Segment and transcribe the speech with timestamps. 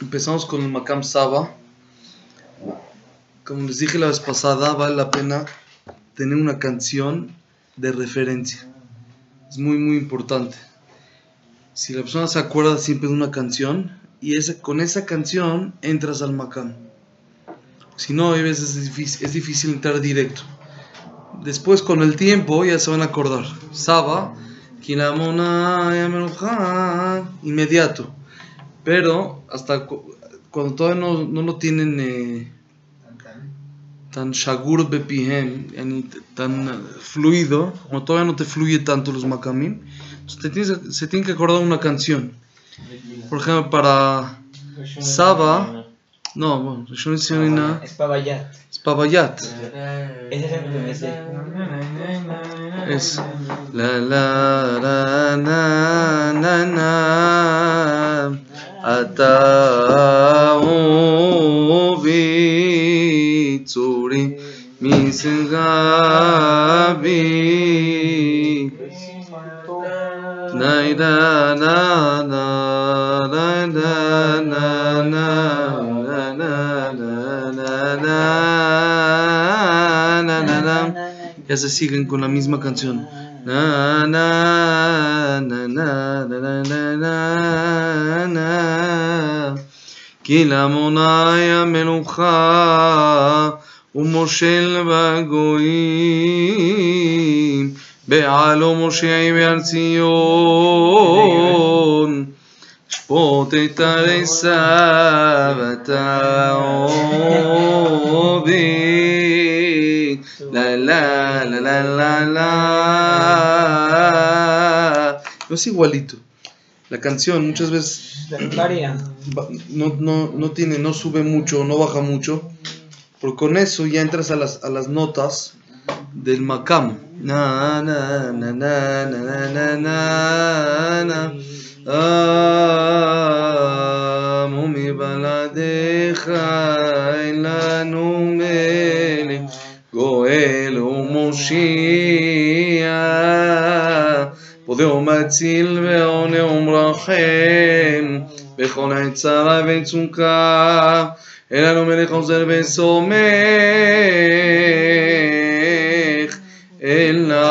[0.00, 1.54] Empezamos con el Makam Saba.
[3.44, 5.44] Como les dije la vez pasada, vale la pena
[6.14, 7.32] tener una canción
[7.76, 8.66] de referencia.
[9.50, 10.56] Es muy, muy importante.
[11.74, 16.32] Si la persona se acuerda siempre de una canción y con esa canción entras al
[16.32, 16.74] Makam.
[17.96, 20.40] Si no, a veces es difícil, entrar directo.
[21.44, 23.44] Después, con el tiempo, ya se van a acordar.
[23.72, 24.34] Saba,
[27.42, 28.14] inmediato.
[28.84, 29.86] Pero hasta
[30.50, 32.52] cuando todavía no, no lo tienen eh,
[34.10, 35.66] tan shagur bepihem,
[36.34, 39.80] tan fluido, como todavía no te fluye tanto los makamim,
[40.26, 42.32] se tiene que acordar una canción.
[43.28, 44.40] Por ejemplo, para
[45.00, 45.86] Saba,
[46.34, 46.86] no, bueno,
[47.82, 48.54] Es Pavayat.
[48.70, 49.40] Es Pavayat.
[50.30, 51.08] Ese
[52.88, 53.20] es
[53.72, 58.40] la la la na na na
[70.60, 71.76] Naidana
[72.24, 74.72] na na na na
[75.10, 75.26] na
[81.48, 82.96] Ya se siguen con la misma canción.
[82.96, 83.29] Na, na, na.
[83.44, 88.50] Na, na, na, na, na, na, na, na.
[90.24, 92.30] כי למוני המלוכה
[93.94, 95.70] ומושל בגויים
[98.08, 100.00] בעלו מושיעי בהר ציון
[102.88, 104.60] שפוט את ערי סבתה
[108.10, 109.49] עובי
[110.52, 113.60] La, la, la, la, la, la.
[115.48, 116.16] No es igualito.
[116.88, 118.28] La canción muchas veces.
[118.56, 118.96] Varía.
[119.68, 122.50] No, no, no tiene, no sube mucho, no baja mucho.
[123.20, 125.54] Porque con eso ya entras a las, a las notas
[126.14, 126.98] del macam.
[127.20, 131.34] Na, na, na, na, na, na, na, na.
[131.86, 132.40] Ah,
[135.00, 136.42] baladeja
[137.28, 138.89] en la nume.
[139.94, 141.50] גואל ומושיע,
[144.66, 148.18] פודה ומציל ועונה ומרחם,
[148.58, 151.06] בכל עת צרה וצוקה,
[151.50, 153.10] אין לנו מלך עוזר וסומך,
[156.82, 157.46] אלא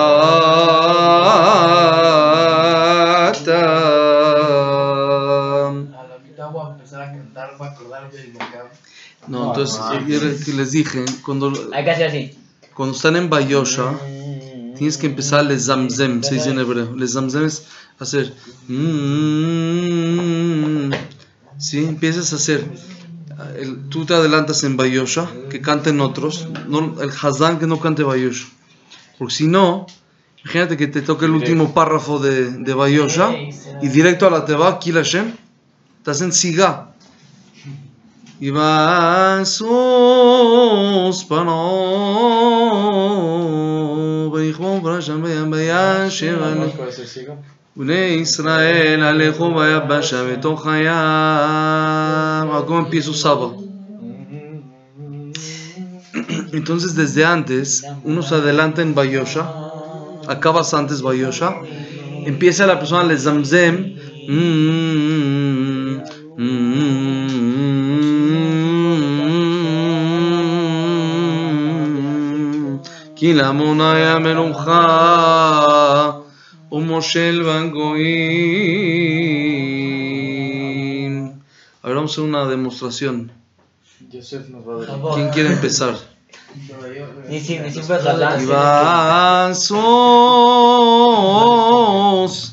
[9.30, 9.80] No, entonces
[10.46, 12.32] que les dije, cuando, Hay que hacer así.
[12.74, 13.94] cuando están en Bayosha,
[14.76, 16.96] tienes que empezar les zamzem, se dice en hebreo.
[16.96, 17.66] Les zamzem es
[18.00, 18.34] hacer.
[19.70, 20.92] mm,
[21.58, 21.80] ¿Sí?
[21.86, 22.66] Empiezas a hacer.
[23.58, 26.48] el- tú te adelantas en Bayosha, que canten otros.
[26.68, 28.48] No, el Hazán que no cante Bayosha.
[29.18, 29.86] Porque si no,
[30.44, 33.32] imagínate que te toque el último párrafo de, de Bayosha
[33.82, 35.32] y directo a la Teba, Kil Hashem,
[36.00, 36.89] estás en Siga.
[38.41, 41.75] Y va sus panos,
[44.33, 46.09] ויכבו ברשם ביבשה,
[47.77, 50.95] בני ישראל הלכו ביבשה בתוך הים.
[52.67, 53.49] ¿Cómo empieza Saba?
[56.53, 59.45] Entonces desde antes, uno se adelanta en Bayosha,
[60.29, 61.57] acabas antes Bayosha,
[62.27, 63.97] empieza la persona le zamzem,
[64.29, 65.97] mm,
[73.20, 74.86] כי לעמון היה מלוכה
[76.72, 78.00] ומושל בגויים.
[81.84, 83.16] A ver, vamos a una demostración.
[85.16, 85.94] ¿Quién quiere empezar?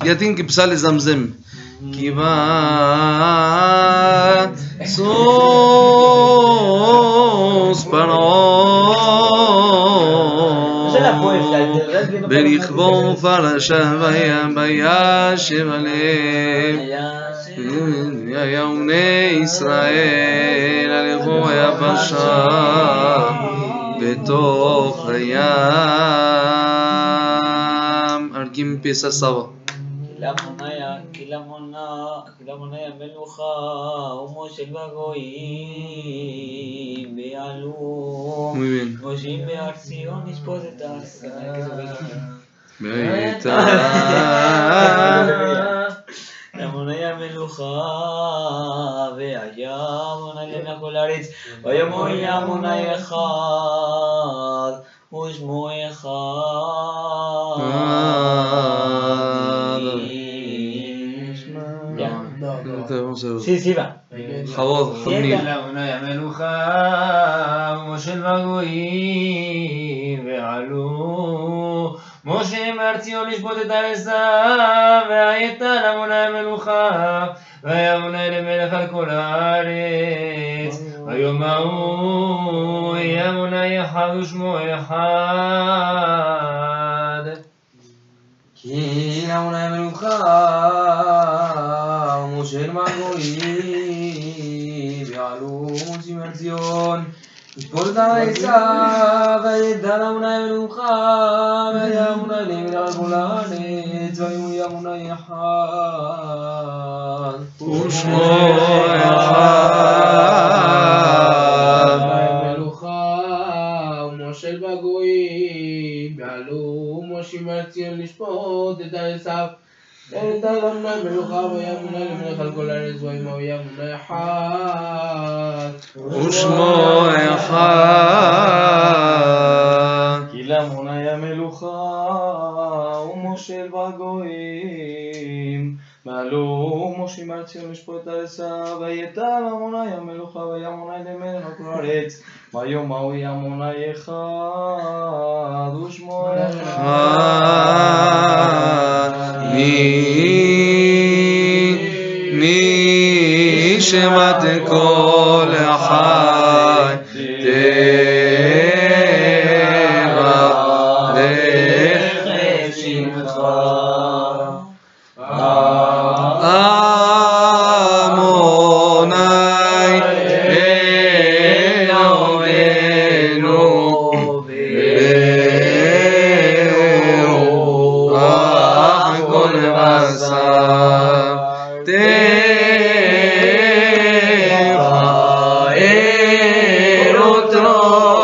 [0.05, 1.23] Ya tienen que empezar el Zamzem.
[1.93, 2.27] Kibasos.
[7.93, 9.66] Paros.
[12.29, 13.93] ולכבור פרשה
[14.57, 16.89] וישב עליהם
[18.27, 22.47] ויעוני ישראל על לכבור היבשה
[24.01, 25.37] בתוך הים.
[28.37, 29.43] ארגים פיסה סבא.
[30.19, 30.97] למה מה היה?
[31.13, 31.57] כי למה
[32.57, 33.43] המניה בנוחה,
[34.23, 35.57] ומשה בגויים
[37.17, 38.55] ויעלו.
[39.01, 40.99] מושיעים בהר ציון נשפוט את ההר
[42.81, 43.59] ביתה.
[47.17, 47.65] המלוכה,
[49.17, 49.77] והיה
[50.21, 51.27] מונה לעיני כל הארץ,
[51.63, 54.73] ויאמרו ימונה אחד,
[55.13, 56.11] ושמו אחד.
[63.17, 63.97] A Sí, sí, va.
[64.13, 65.41] Jamnil.
[65.45, 71.97] לאדוני המלוכה ומושל בגויים ועלו.
[72.25, 74.51] משה מהר ציון לשפוט את הארצה
[75.09, 77.27] והייתה לאמוני המלוכה
[77.65, 80.83] והיה אמוני למלך על כל הארץ.
[81.07, 84.85] ויום ההוא יהיה אמוני אחד ושמו אחד
[88.55, 90.21] כי לאמוני המלוכה
[92.47, 94.27] ומושל מהגויים
[95.13, 97.05] יעלו מוצאים על ציון.
[97.57, 105.13] ישפוט את העצה וידע לאמוני המלוכה והיה אמוני למלך על כל הארץ והיו יהיה אמוני
[105.13, 105.29] אחד
[107.61, 108.25] ושמו
[108.97, 109.67] אחד.
[112.01, 113.19] המלוכה
[114.13, 119.47] ומושל בגויים ועלו מושים על ציון לשפוט את עשיו
[120.13, 127.87] את אלמנה מלוכה וימונה למלך על כל הארץ וימו ימונה אחד ושמו אחד.
[130.33, 131.67] כי לאמוני המלוכה
[133.13, 134.97] ומושל בגויים
[136.05, 142.23] מעלו מושים על ציון לשפוט ארצה ויתר עמוני המלוכה וימוני למלך על כל הארץ
[142.55, 147.57] ויום ההוא ימוני אחד ושמו אחד.
[152.33, 157.06] מי שמעת כל החי
[187.63, 188.16] ろ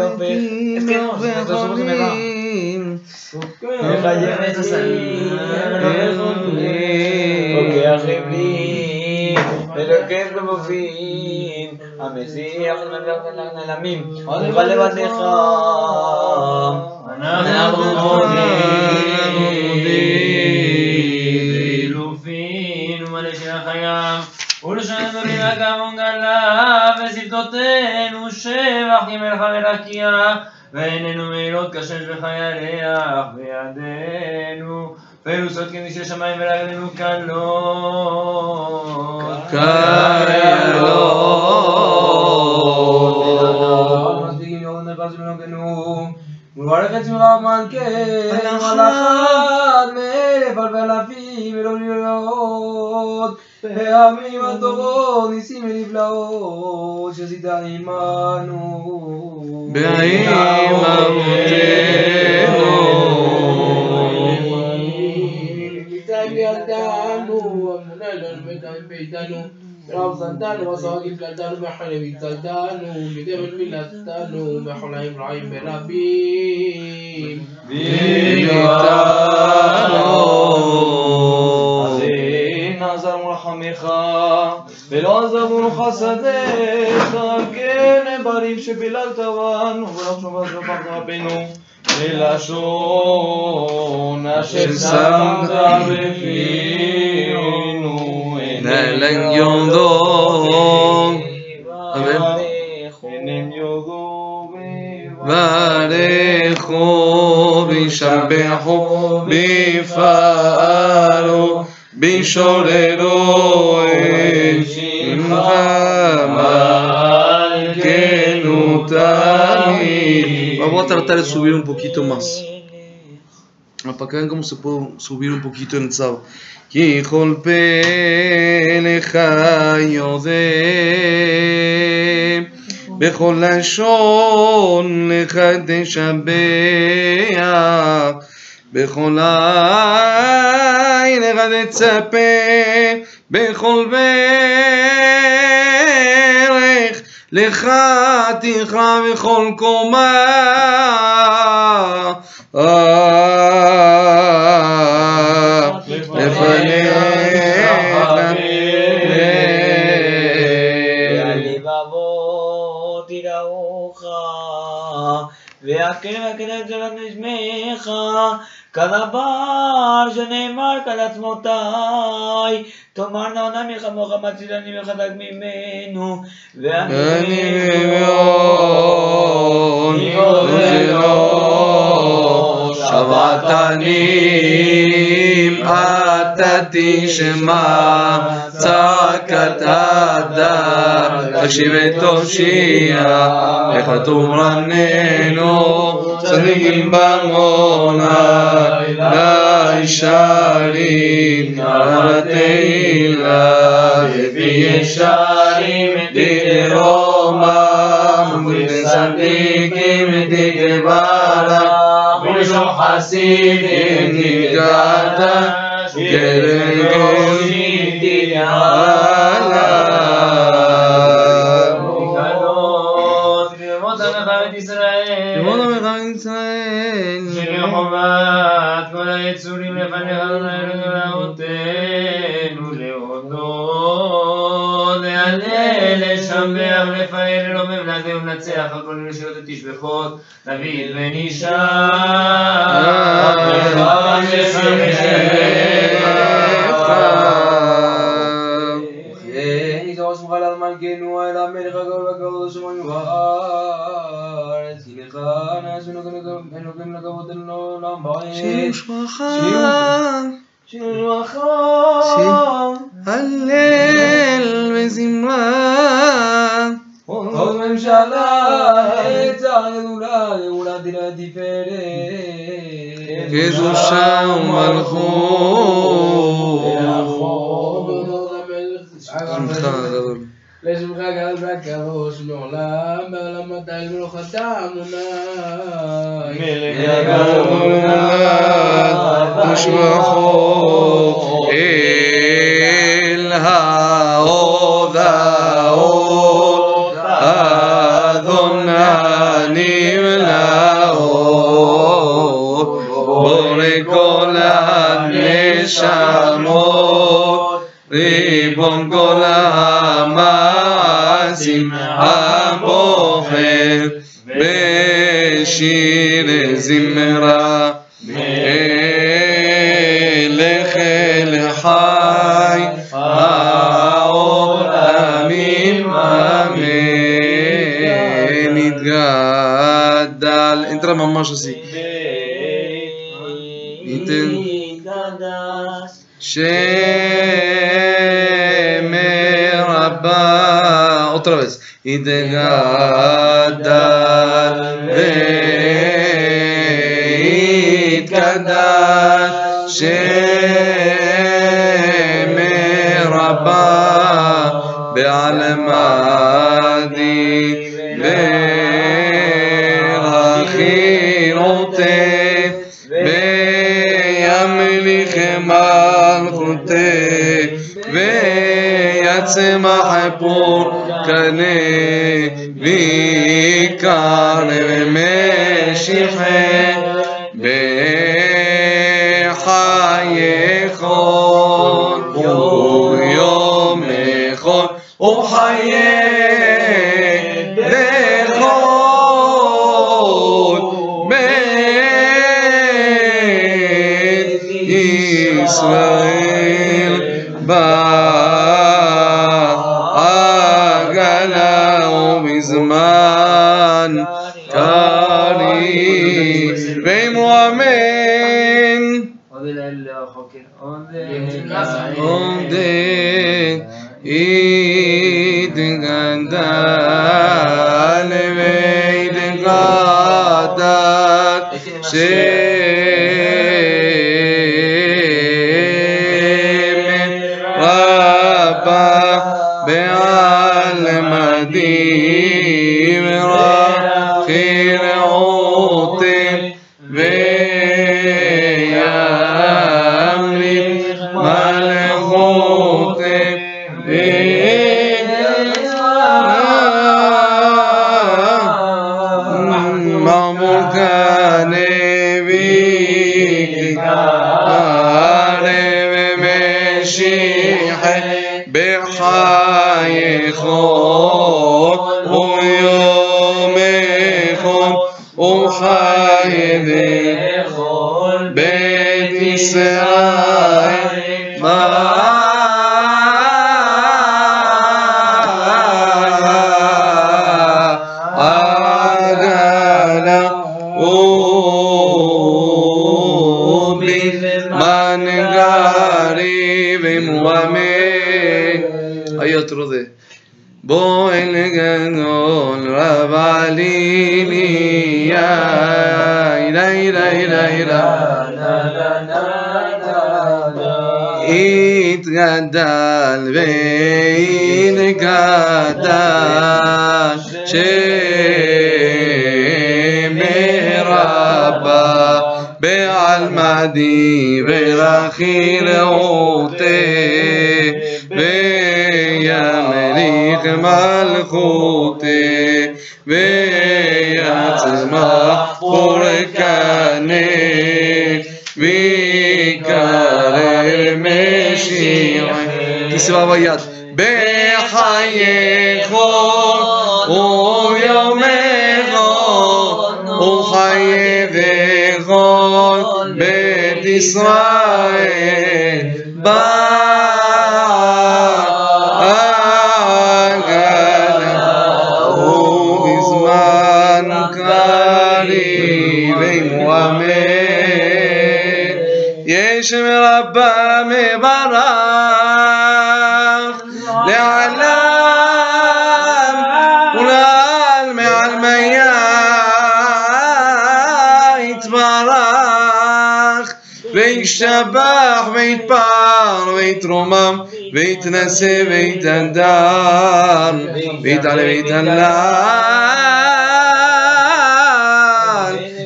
[0.00, 1.16] es que no,
[1.76, 2.10] me va.
[17.10, 19.84] אנחנו מודים
[21.44, 24.38] באילופין ומלא של החיים.
[24.64, 28.30] ולשוננו לנהגם גלה ושפתותינו
[29.00, 30.34] שבח כמלך מלכיה
[30.72, 34.94] ועינינו מעילות כשמש וחיילך בידינו.
[35.22, 37.38] פרוסות כניסי שמיים ולרגלינו קלות
[46.56, 47.84] מברך את שמך מלכה,
[48.52, 49.92] מלאכת
[50.47, 58.93] מאלף אלפי אלפים אלוהיות, והעמים הטובות, ניסים ונפלאות, שעשית עמנו.
[59.73, 60.29] בעיר
[60.81, 61.73] אבותינו.
[69.87, 75.13] מצרים ילדנו, אמונה לנו וקיים ביתנו, רב זנתנו, וסרגים קלטנו, מחנה מצלתנו, מדבר מילתנו, מחוליים
[75.21, 77.37] רעים ברבים.
[77.67, 78.93] ואיתנו.
[82.79, 83.87] נעזר מרחמך,
[84.89, 87.17] ולא עזבנו חסדיך,
[87.53, 91.47] כן דברים שביללת בנו, ברוך שבת רבך רבנו,
[91.99, 93.07] בלשון
[94.27, 95.49] אשר שמת
[95.89, 97.43] בפינו,
[98.70, 100.44] en Yodó.
[101.94, 102.18] Amén.
[120.60, 122.44] Vamos a tratar de subir un poquito más.
[123.82, 126.22] Para que vean cómo se puede subir un poquito en el sábado.
[126.70, 129.18] כי כל פלך
[129.78, 130.30] יודע
[132.98, 136.18] בכל לשון לך תשבח
[138.72, 139.18] בכל
[141.04, 142.18] עין לך תצפה.
[143.30, 143.98] בכל ברך
[147.32, 147.68] לך
[148.40, 150.24] תכרע בכל קומה
[163.10, 164.02] יראוך,
[165.62, 167.90] והקרב והקרב גדולת נשמך,
[168.72, 176.22] כדבר שנאמר כד עצמותיי, תאמרנה עונה מלחמוך מצילני וחזק ממנו,
[176.56, 178.48] אני מאוד
[182.87, 184.03] ולא שבעתנים
[185.63, 188.17] אתה תשמע
[188.57, 193.03] צעקת הדם תקשיב ותושיע
[193.75, 198.79] איך תורננו צדיקים במונה
[199.81, 203.53] לישרים על התהילה
[204.33, 205.89] וישרים
[206.69, 207.53] דרומם
[208.49, 211.86] וצדיקים דגברה
[212.37, 215.19] ולשום חסידים נגעת
[215.95, 219.13] גרם גושים תגאלה
[222.39, 225.41] גלות, לרמות עמך בית ישראל.
[225.41, 230.19] לראות עמך ישראל שלחובת כל היצורים לפניך
[236.44, 240.20] להלל לשבח לפאר לרומם להזה ולנצח על כל מיני שירות ותשבחות.
[240.46, 240.96] דוד
[250.42, 255.18] על מלכנו אל המלך הגדול והגדול השמיים והארץ כי לך
[255.62, 255.92] נעשו
[256.56, 258.02] אלוקים לכבוד אל עולם
[258.34, 261.39] שירו בעת שמך
[262.15, 265.43] שמך הלל וזמרה
[267.05, 271.69] עוד ממשלה עצה גדולה גאולה תראה תפארת
[273.29, 275.53] קדושה ומלכות
[280.63, 284.95] שמך הגדול לשמך גדול והקדוש מעולם בעולם מתי מלוכתה אמוני
[287.83, 288.99] מלך
[289.53, 294.63] ושבחו אל ההודעות
[297.05, 298.73] אדוני
[299.49, 301.13] נמלאות
[302.95, 305.93] בורא כל הנשמות
[307.91, 309.23] ריבון כל
[311.57, 313.87] המעשים הבוחר
[314.27, 317.71] בשיר זמרה
[318.03, 318.17] מלך
[320.77, 324.29] אל חי העולמים
[325.89, 326.47] אמן
[328.57, 331.53] יתגדל entra ממש así
[333.85, 334.29] ייתן
[336.19, 337.06] שמר
[341.17, 341.53] otra vez
[341.85, 342.53] יתגדל
[348.03, 349.29] ויתגדל
[349.67, 349.93] שמר
[353.13, 354.49] הבא
[354.93, 356.33] בעלמדי
[360.93, 362.16] ברכירותי
[369.28, 370.66] কাছে মাহবুব
[371.06, 371.58] কানে
[372.62, 373.88] বিকানে
[450.74, 451.66] Gane
[452.26, 454.27] Vigdana
[513.67, 516.63] בעל מדי ורכי רעותה
[518.09, 519.75] וימליך
[520.45, 522.07] מלכותה
[523.07, 524.23] ויצמח
[525.59, 527.15] פורקנה
[528.57, 529.95] ויקרר
[530.97, 532.37] משיח
[532.95, 533.59] תסבע ביד
[533.95, 535.33] בחייכון
[543.98, 545.88] Israel.
[575.47, 577.39] וישתבח ויתפאר ויתרומם
[577.73, 580.51] ויתנשא ויתהדר
[581.01, 582.03] ויתעלה ויתהלל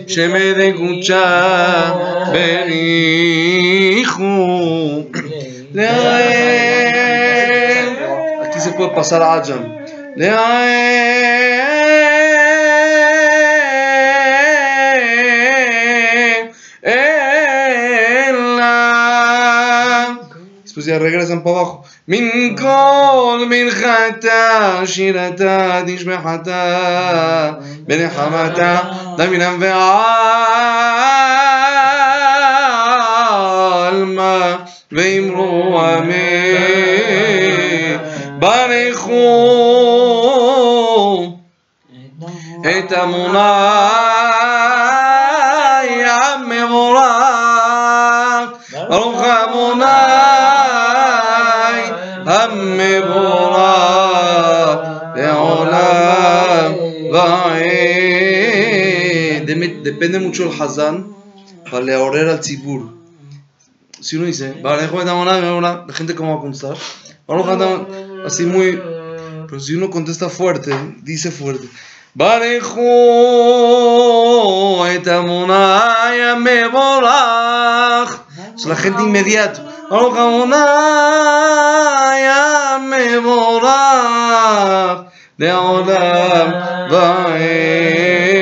[0.08, 1.92] שמדי קודשה
[2.32, 4.24] בריחו
[5.74, 6.88] לעיל
[8.44, 9.32] aquí se puede pasar a
[20.82, 21.84] Después ya regresan para abajo.
[22.08, 27.54] Min kol מנחתה, שירתה, תשבחתה,
[27.88, 28.80] בנחמתה,
[29.18, 29.58] דמינם
[33.80, 34.56] ועלמה,
[34.92, 36.78] ואמרו אמן.
[38.40, 39.14] ברכו
[42.62, 43.91] את אמוני
[60.03, 61.15] depende mucho el Hazán
[61.71, 62.93] para leorer al Tzibur.
[64.01, 66.77] Si uno dice, vale, la gente cómo va a contestar.
[68.27, 68.83] Así muy.
[69.47, 71.69] Pero si uno contesta fuerte, dice fuerte.
[72.15, 72.81] Barejo
[74.89, 78.11] et amonaya me volach.
[78.57, 79.63] Es la gente inmediato.
[79.89, 80.59] Baruch amonaya
[82.81, 85.13] me volach.
[85.39, 88.42] De olam vaed.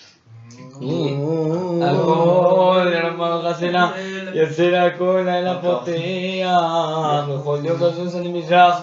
[1.82, 3.92] הכל לרמות חסנה,
[4.32, 8.82] יוצא להכל לילה פותח, וכל יום תזוז על מזרח,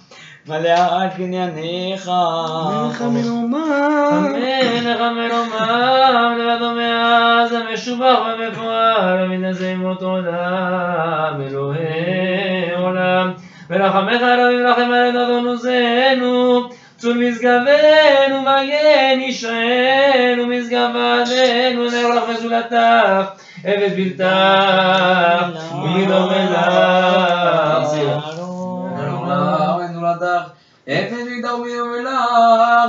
[0.47, 2.11] מלאה קנייניך.
[2.69, 4.09] מלך מרומה.
[4.11, 13.31] המלך המרומם, לבדו מאז המשובח ומפואר, ומתנשא עם אותו עולם, אלוהי עולם.
[13.69, 23.95] ורחמך רבים לכם על אדון עוזנו, צור משגבנו, מגן ישענו, משגבנו, נר לך וזולתך, עבד
[23.95, 24.25] בלתך,
[25.83, 26.29] וידום
[30.20, 30.42] אליך.
[30.88, 32.10] אפס ויגדל ומיום אלך,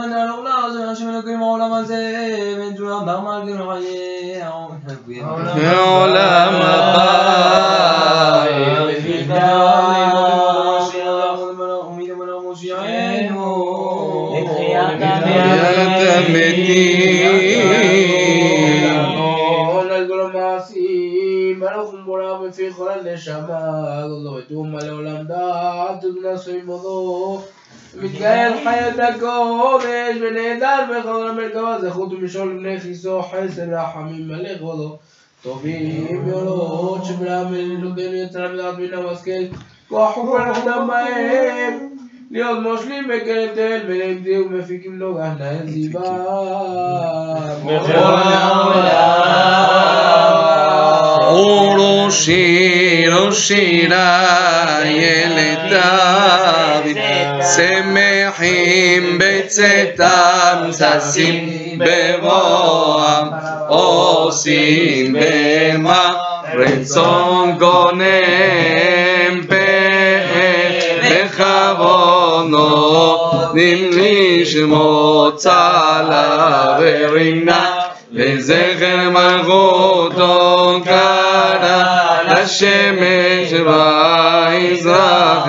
[0.04, 7.28] הנה אלוך לך, זה השם אלוקים בעולם הזה, בן תולם דר מלכים לחיי העולם הבא.
[19.72, 21.94] כל על כל המעשים, ברוך
[26.62, 27.42] עמדו.
[27.96, 34.98] מתגאל חיות הקודש, ונהדר בכל המרכבה, זכות ומשול בני כיסו, חסד רחמים מלא כבודו.
[35.44, 39.56] טובים מאוד, שבלם אלוקינו יצר מדעת מן המשכל,
[39.90, 41.98] כוח ופרחתם בהם.
[42.32, 46.02] להיות מושלים בקרב תל, בני בדי ומפיקים לו גהנם זיבה.
[51.22, 56.97] אורו שירו שירה ילד דוד.
[57.57, 63.29] שמחים בצאתם ששים בבואם
[63.69, 66.11] עושים במה
[66.55, 70.23] רצון גונם פאר
[71.11, 72.63] בכוונו
[73.55, 77.79] נמלי שמו צלה ורינה
[78.13, 83.92] לזכר מלכותו קרא לשמש ויזרח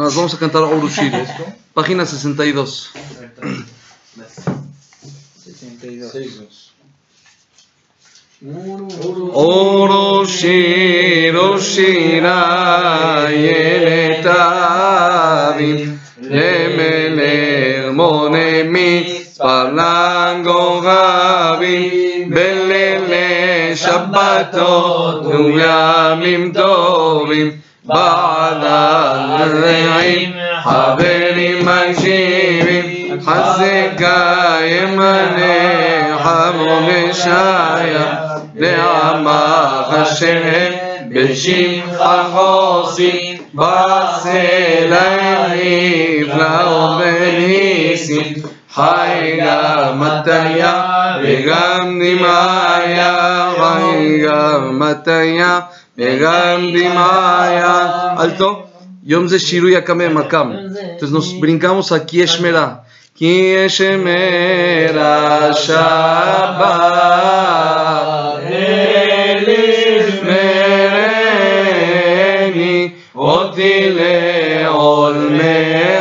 [0.00, 1.12] Nos vamos a cantar Orushir,
[1.74, 2.90] página 62.
[5.36, 6.72] 62.
[9.34, 11.36] Oroshir,
[19.36, 20.80] Parlango,
[22.30, 25.24] Belele, Shabbatot,
[26.54, 27.59] Tovim,
[27.94, 28.64] بعد
[29.40, 34.02] الرعيم حبري مجيب حزك
[34.62, 38.08] يمني حمو مشايا
[38.54, 39.28] نعم
[39.82, 40.40] خشم
[41.10, 43.02] بشيم بس
[43.54, 44.94] باسلي
[46.24, 48.42] فلو بنيسي
[48.76, 50.74] حيغا متيا
[51.22, 53.12] بغم نمايا
[53.60, 55.52] حيغا متيا
[56.00, 57.88] וגם דמעיה.
[58.16, 58.66] Alto.
[59.06, 60.52] Yom זה שינוי הקמא מקם.
[60.52, 62.80] Entonces nos brincamos aquí Eshmera.
[63.20, 66.60] כי אשמרה שבת
[71.68, 75.99] אשמרני אותי לעולמי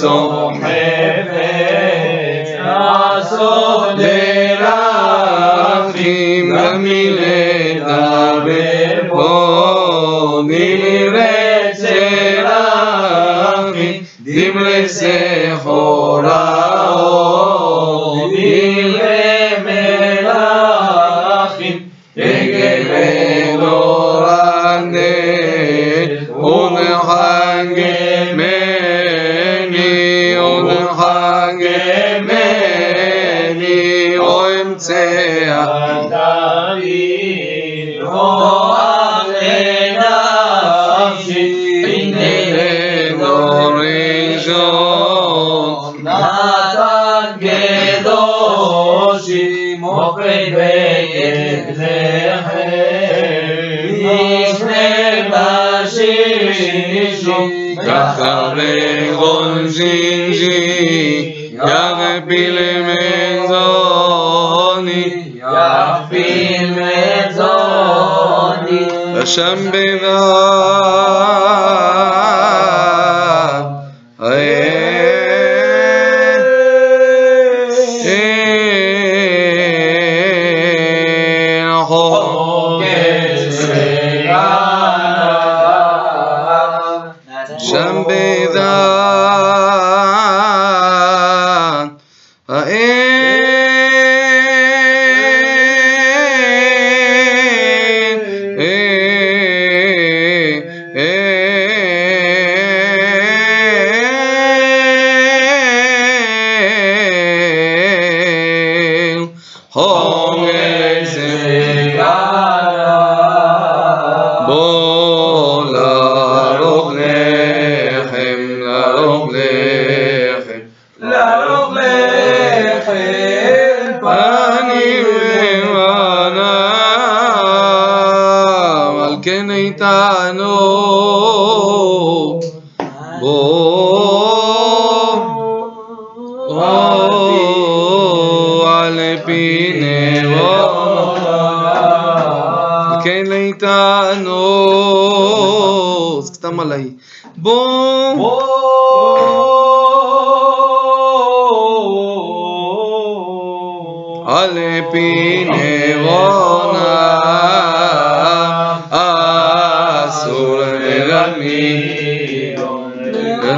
[0.00, 0.39] Então,
[57.99, 62.57] ככה בכל זינזי יגפיל
[63.45, 63.83] מזוני
[65.35, 67.55] יפיל מזוני
[69.21, 69.88] השם בדעת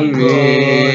[0.01, 0.92] me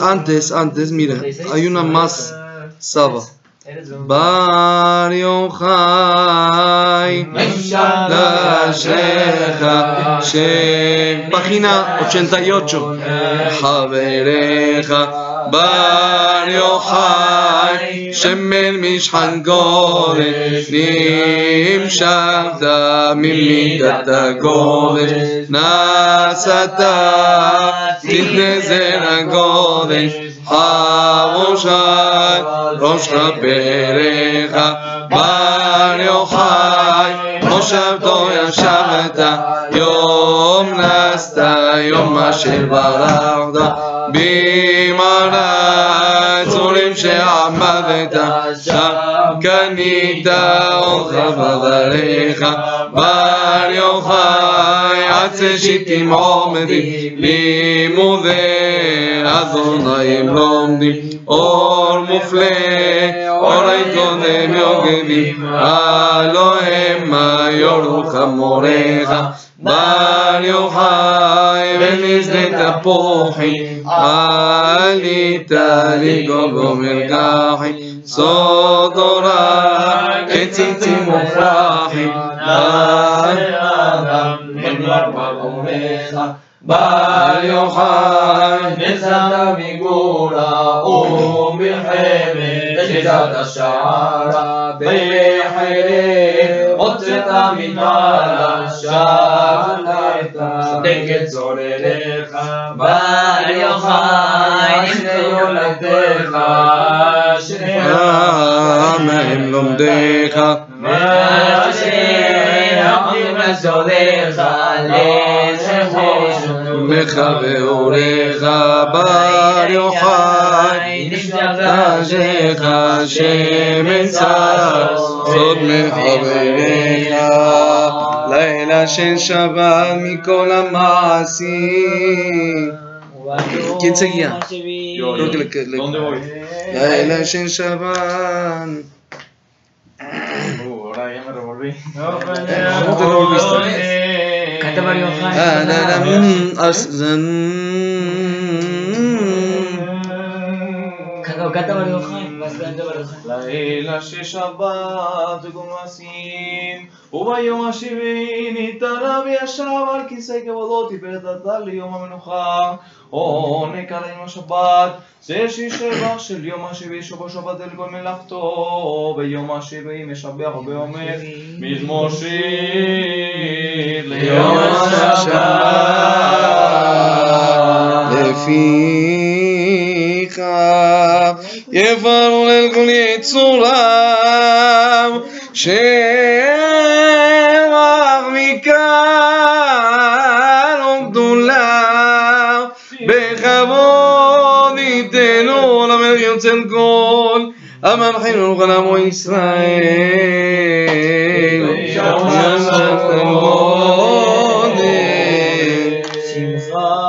[0.00, 1.20] Antes, antes, mira,
[1.52, 2.34] hay una más
[2.78, 3.20] saba.
[4.06, 5.74] בר יוחאי,
[7.32, 8.10] משנת
[8.70, 9.64] אשריך,
[10.20, 12.88] שבחינה עוד שנת יוצ'ו,
[13.60, 14.94] חבריך,
[15.50, 22.66] בר יוחאי, שמן משחן גודש, נמשכת
[23.16, 25.12] ממידת הגודש,
[25.50, 26.80] נסעת,
[28.02, 30.12] תתנזר הגודש,
[31.34, 31.68] חבושי
[32.80, 34.62] ראש חברך,
[35.10, 39.18] בר יוחאי, מושבתו ישבת,
[39.72, 41.38] יום נסת,
[41.80, 43.72] יום אשר ברכת,
[44.12, 45.44] במעלה
[46.48, 48.20] צורים שעמד עבדת,
[48.64, 48.90] שם
[49.42, 50.26] קנית
[50.72, 52.46] אורך בדריך,
[52.92, 58.73] בר יוחאי עצה שיטים עומדים, לימודי
[59.50, 62.46] אדוניים לומדים, אור מופלא,
[63.28, 63.64] אור
[64.54, 69.10] יוגבים, הלא המה יורוך מוריך,
[69.58, 75.50] בר יוחאי ונזלת תפוחי, עלית
[76.00, 77.72] לגובו מרגחי,
[78.04, 82.06] סוד תורה כציצים מופרחי,
[82.38, 82.94] אדם
[86.66, 106.40] 바요한 인사남이구나 오밀헤메 시자다샤라 베헤레 어쨌다미 나라 샤라이다 내게 조레레카 바요한 인사요라데카
[107.40, 112.24] 시네하 마임 롬데카 마시야
[113.04, 114.23] 마임 라조데카
[116.83, 118.41] לך ואורך
[118.93, 121.73] בר יוחאי, נשתך
[123.07, 127.15] שמן צר, סוד מחבריך,
[128.29, 131.49] לילה של שבת מכל המעשים.
[133.79, 134.29] ¿Quién seguía?
[134.49, 136.17] Creo que le, que- le- ¿Dónde voy?
[136.73, 137.93] לילה של שבת.
[140.01, 141.71] Uh, ahora ya me revolví.
[141.93, 143.57] ¿Cómo te revolviste?
[144.74, 145.38] Esta Maria Ferreira.
[145.38, 146.74] Ah,
[153.26, 162.76] לילה ששבת גומסים, וביום השביעי ניתנה וישב על כיסא כבודו, את הטל ליום המנוחה.
[163.10, 170.04] עונק עלינו השבת, זה שבח של יום השביעי שבו שבת אל כל מלאכתו, ביום השביעי
[170.04, 171.16] משבח ואומר,
[171.58, 172.28] מזמור שיר
[174.06, 175.94] ליום השבת.
[178.12, 178.93] לפיך
[181.74, 183.72] יברור אל כל יצוריו
[185.52, 185.74] שרח
[188.32, 189.34] מכאן
[191.00, 192.64] וגדולה
[193.06, 197.40] בכבוד ייתנו למלך יוצא כל
[197.82, 199.82] המנחים ולעמו ישראל.
[206.34, 207.04] שמחה.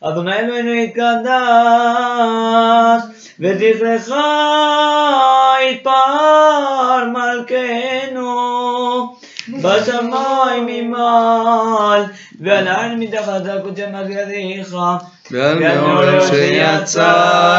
[0.00, 1.73] אדוני אלוהינו יתקדש,
[3.80, 4.18] וזכרך
[5.70, 8.34] יתפאר מלכנו.
[9.48, 12.04] בשמיים ממעל,
[12.40, 14.76] ועל העין מתחת הקודשי מגדיך.
[15.30, 17.54] ועל מעורר שיצרת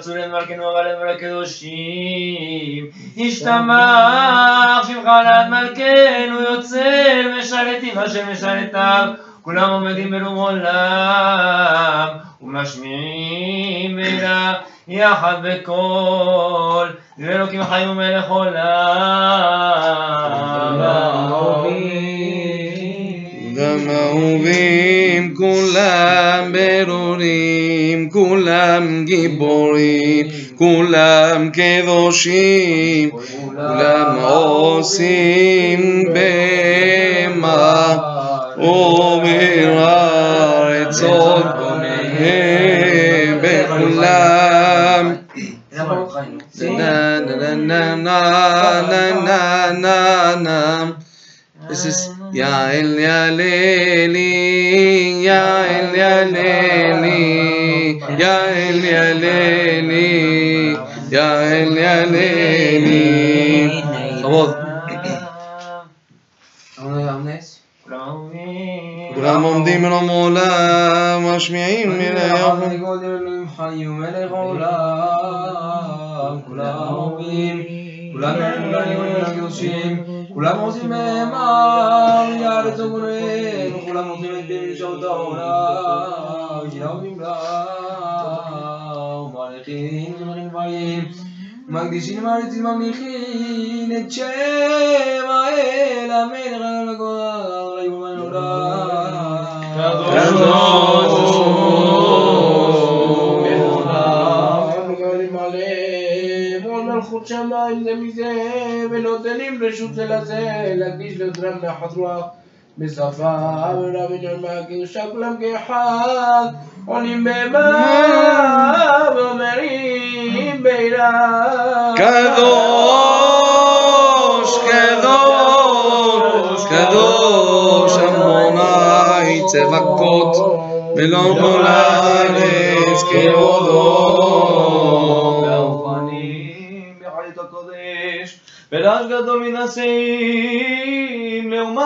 [0.00, 2.86] צורים מלכנו אבל הקדושים.
[3.16, 9.08] ישתמח שמך לעד מלכנו יוצר משרתים אשר משרתיו.
[9.42, 12.08] כולם עומדים ברום עולם
[12.42, 14.52] ומשמיעים מילה
[14.88, 19.54] יחד בקול ואלוקים חי ומלך עולם.
[23.54, 27.73] כולם אהובים, כולם ברורים,
[28.13, 37.97] כולם גיבורים, כולם קדושים, כולם עושים במה
[39.69, 45.15] ובארצות בניהם בכולם.
[46.59, 48.21] Na na na na
[48.91, 50.59] na na na na.
[51.69, 51.99] This is
[52.33, 54.31] Yael Yaleli,
[55.23, 57.32] Yael Yaleli, Yael Yaleli, Yael Yaleli.
[64.21, 64.55] כבוד.
[69.15, 72.57] כולם עומדים מרום עולם, משמיעים מלאהו.
[73.59, 74.69] חי ומלך עולם,
[76.47, 77.63] כולם אהובים,
[78.11, 80.03] כולם נאמנים הקדושים,
[80.33, 87.82] כולם עושים בהמה, יארץ וגורם, כולם עושים את דין שעות העולם, שירבים לה, ומעריכים
[90.66, 91.24] ומלכים דברים,
[91.68, 94.24] מקדישים מעריצים ממליכים את שם
[95.28, 98.04] האל המלך על הגורל, ליום
[105.32, 108.32] מלא, ועול מלכות שמיים זה מזה,
[108.90, 112.24] ונותנים רשות לזה, להקדיש לעזרם נחת רוח.
[112.78, 116.46] בשפה ורבים נורמה קדושה כולם כאחד,
[116.86, 117.84] עולים בהמה
[119.16, 120.03] ואומרים
[120.62, 121.94] בירה.
[121.96, 123.38] קדוש,
[124.70, 130.36] קדוש, קדוש, אדוני צבקות,
[130.96, 132.04] מלוא כל הארץ
[138.73, 138.83] כבודו.
[138.83, 141.83] והאופנים בחיות הקודש, ורעש גדול מן השאים, לעומת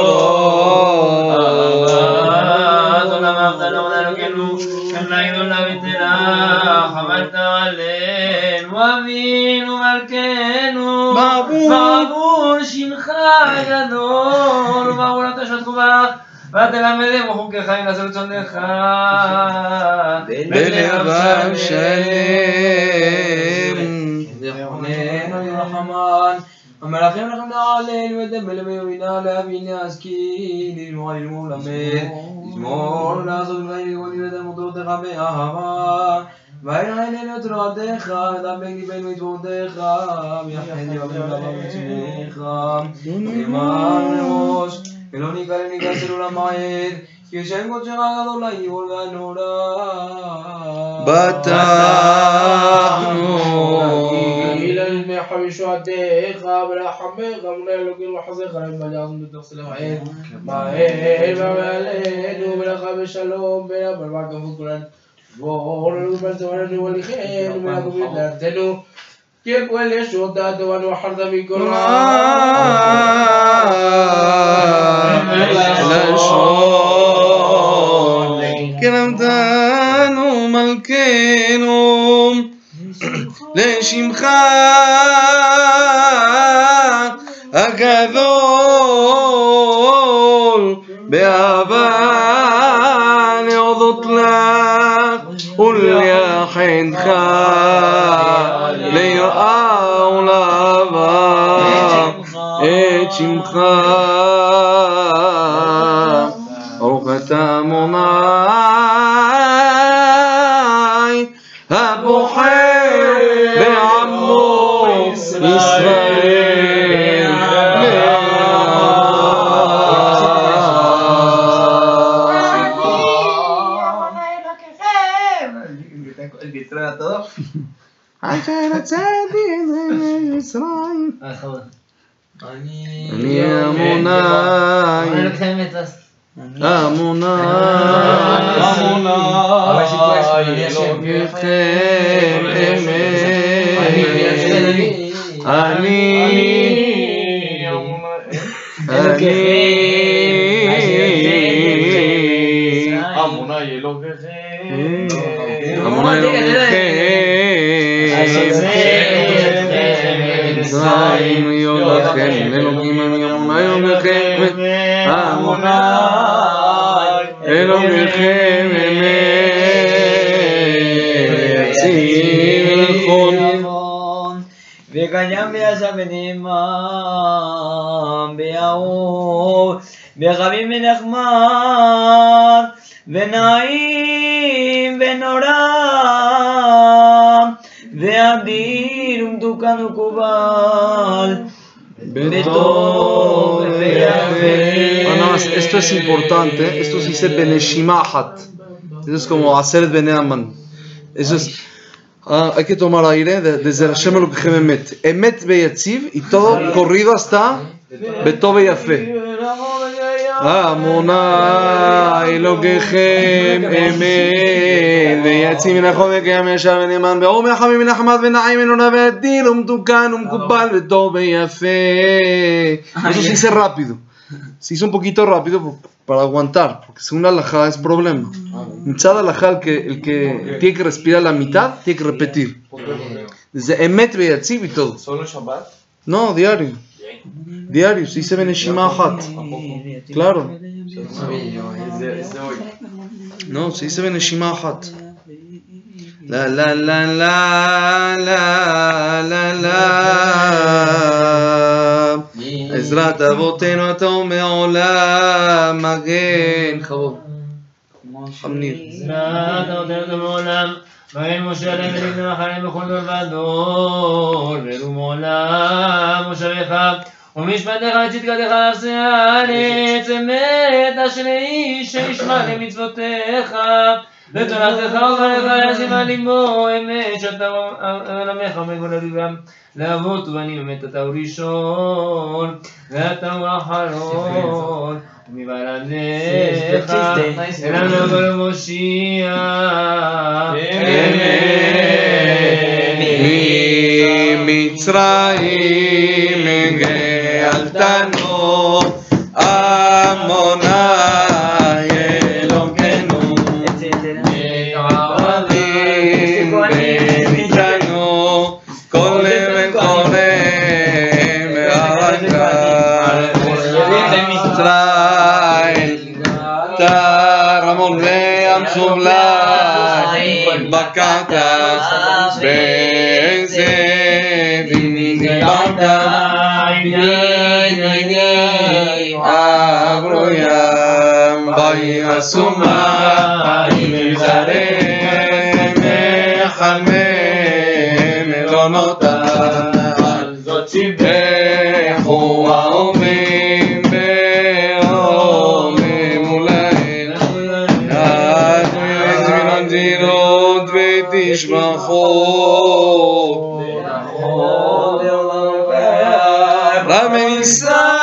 [13.51, 16.05] שמך הגדול, ובעבור אתה שתקובה,
[16.49, 18.57] ותלמדם בחוקי חיים לעשות רצונך.
[20.27, 21.77] בלבב שלם.
[24.41, 26.37] יחוננו ירחמן.
[26.81, 32.09] המלאכים לכם נעלינו ודבר בימינה להבינה השכיל, ללמוד ללמוד למד,
[32.49, 36.23] לשמור לעשות דברים לגולים את מותרותיך באהבה.
[36.63, 38.13] ואין עלינו את תורתך,
[38.43, 39.81] דבק ליבנו את תורתך,
[40.45, 42.37] ויחד יבנו לבב מצורך.
[43.05, 44.81] למען ראש,
[45.13, 46.93] ולא ניכר ניכנס אל עולם העד,
[47.29, 49.41] כי השם קודשך הגדול לעיון והנורא.
[51.05, 52.07] בטחנו.
[54.77, 60.03] إلى المح بشهدائك برحمك من الوكيل وحظك لما جاءكم بتغسل العين
[60.45, 64.83] ما هي ما علينا وبلغ بشلوم بلا بربع فكرا
[65.38, 68.84] Volvemos a ver igual que él, una comida de no.
[69.44, 71.72] Que puede yo dado a no harda mi corazón.
[78.82, 82.32] كلام دانو ملكينو
[83.56, 84.42] ليش مخا
[87.54, 88.22] أكاذول
[91.08, 92.21] بأبان
[95.51, 97.05] לך ולייחדך,
[98.75, 101.57] ליראה ולאהבה
[102.63, 103.59] את שמך.
[106.79, 107.59] ברוך אתה
[111.07, 111.25] אדוני,
[111.69, 112.41] הבוחר
[113.59, 116.00] בעמו ישראל.
[132.43, 134.19] אני עמוני, עמוני,
[135.13, 135.73] אלוהיכם אמת,
[144.65, 145.11] אני,
[145.45, 146.07] אני,
[153.17, 154.07] Amunai Elohim.
[155.85, 156.87] עמוני אלוהיכם,
[161.17, 164.43] זין יודכם, אלוהים אני עמוני אלוהיכם,
[165.09, 165.69] עמוני
[167.47, 169.57] אלוהיכם אמת,
[171.71, 173.35] צילכון.
[174.91, 176.47] וקיים וישב ונאמן,
[178.37, 179.75] באהוב,
[180.17, 182.63] בחביב ונחמד,
[183.07, 185.51] ונעים ונורא,
[187.99, 190.70] ואדיר ומתוקן ומקובל,
[192.12, 192.42] de
[195.18, 198.40] no, esto es importante, esto se dice Beneshimahat.
[199.02, 200.54] Eso es como hacer Beneaman.
[201.14, 201.58] Eso es.
[202.24, 204.98] Ah, hay que tomar aire desde Hashem lo que Emet.
[205.02, 207.62] Emet Beyatsiv y todo corrido hasta
[208.24, 209.21] Beto Beyafe.
[210.41, 212.79] Amonai lo que
[213.55, 220.11] Emet Beyatziv מן החומר קיים ישר ונאמן באור מהחמים מן החמד ונעים ונורא ועדין ומתוקן
[220.13, 221.67] ומקובל וטוב ויפה.
[223.09, 223.97] Eso se dice rápido.
[224.59, 228.27] Se hizo un poquito rápido por- para aguantar, porque según la alajá es problema.
[228.85, 230.17] Mitzad alajá, el que, el que
[230.59, 232.49] tiene que respirar la mitad, tiene que repetir.
[233.53, 234.97] Desde Emet Beyatziv y todo.
[234.97, 235.63] ¿Solo Shabbat?
[236.05, 236.71] No, diario.
[237.72, 239.18] Diario, se dice Beneshima Hat.
[240.12, 240.42] Claro.
[243.48, 244.82] No, se dice Beneshima Hat.
[246.32, 249.78] La la la la la la la
[252.74, 257.16] עזרת אבותינו אתה ומעולם מגן חבוד
[258.40, 260.74] חמניר עזרת אבותינו מעולם,
[261.14, 266.72] מגן משה עליהם ונבנה מחנה בכל דור ודור, ורום עולם מושבך,
[267.36, 273.54] וצדקתך נעשה הארץ, אמת אשר איש שישמע למצוותיך,
[274.34, 279.36] לתורתך וברך ישים על לימו, אמת שאתה עולמך ומגולה ליבם,
[279.76, 282.58] לאבות ובנים אמת אתה הוא ראשון,
[282.90, 285.00] ואתה הוא האחרון,
[285.32, 286.90] ומבלעדיך,
[287.64, 289.36] אלינו לבוא למושיע,
[294.46, 296.11] ממצרים
[320.92, 321.32] סובלי בקעת
[323.48, 325.80] בזאבים דיברת
[329.24, 334.46] עברו ים ויעשו מים מזרם
[336.44, 336.92] מחלמם
[338.26, 339.22] מלונותם
[341.98, 343.41] לכו האומים
[351.42, 353.38] مش مخوف
[356.88, 358.02] رمي الساعة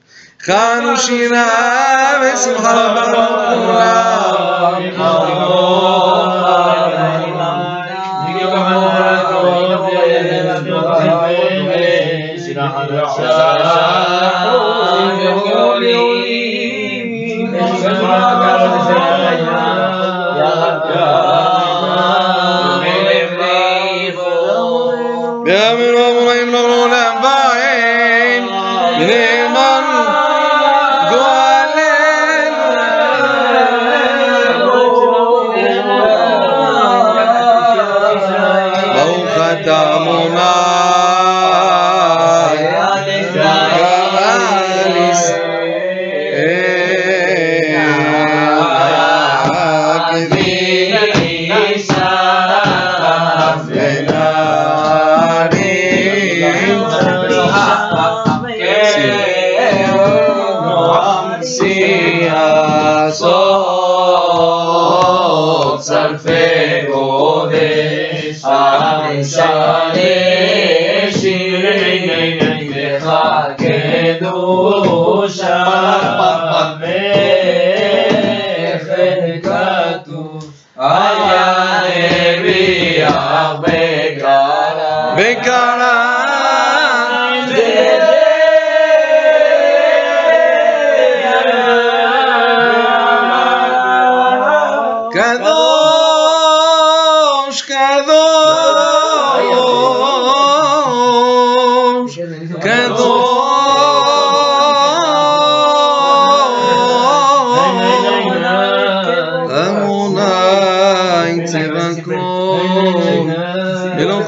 [25.46, 26.12] Yeah, I mean,
[29.10, 29.43] Yeah.
[112.56, 114.24] Oh, Elon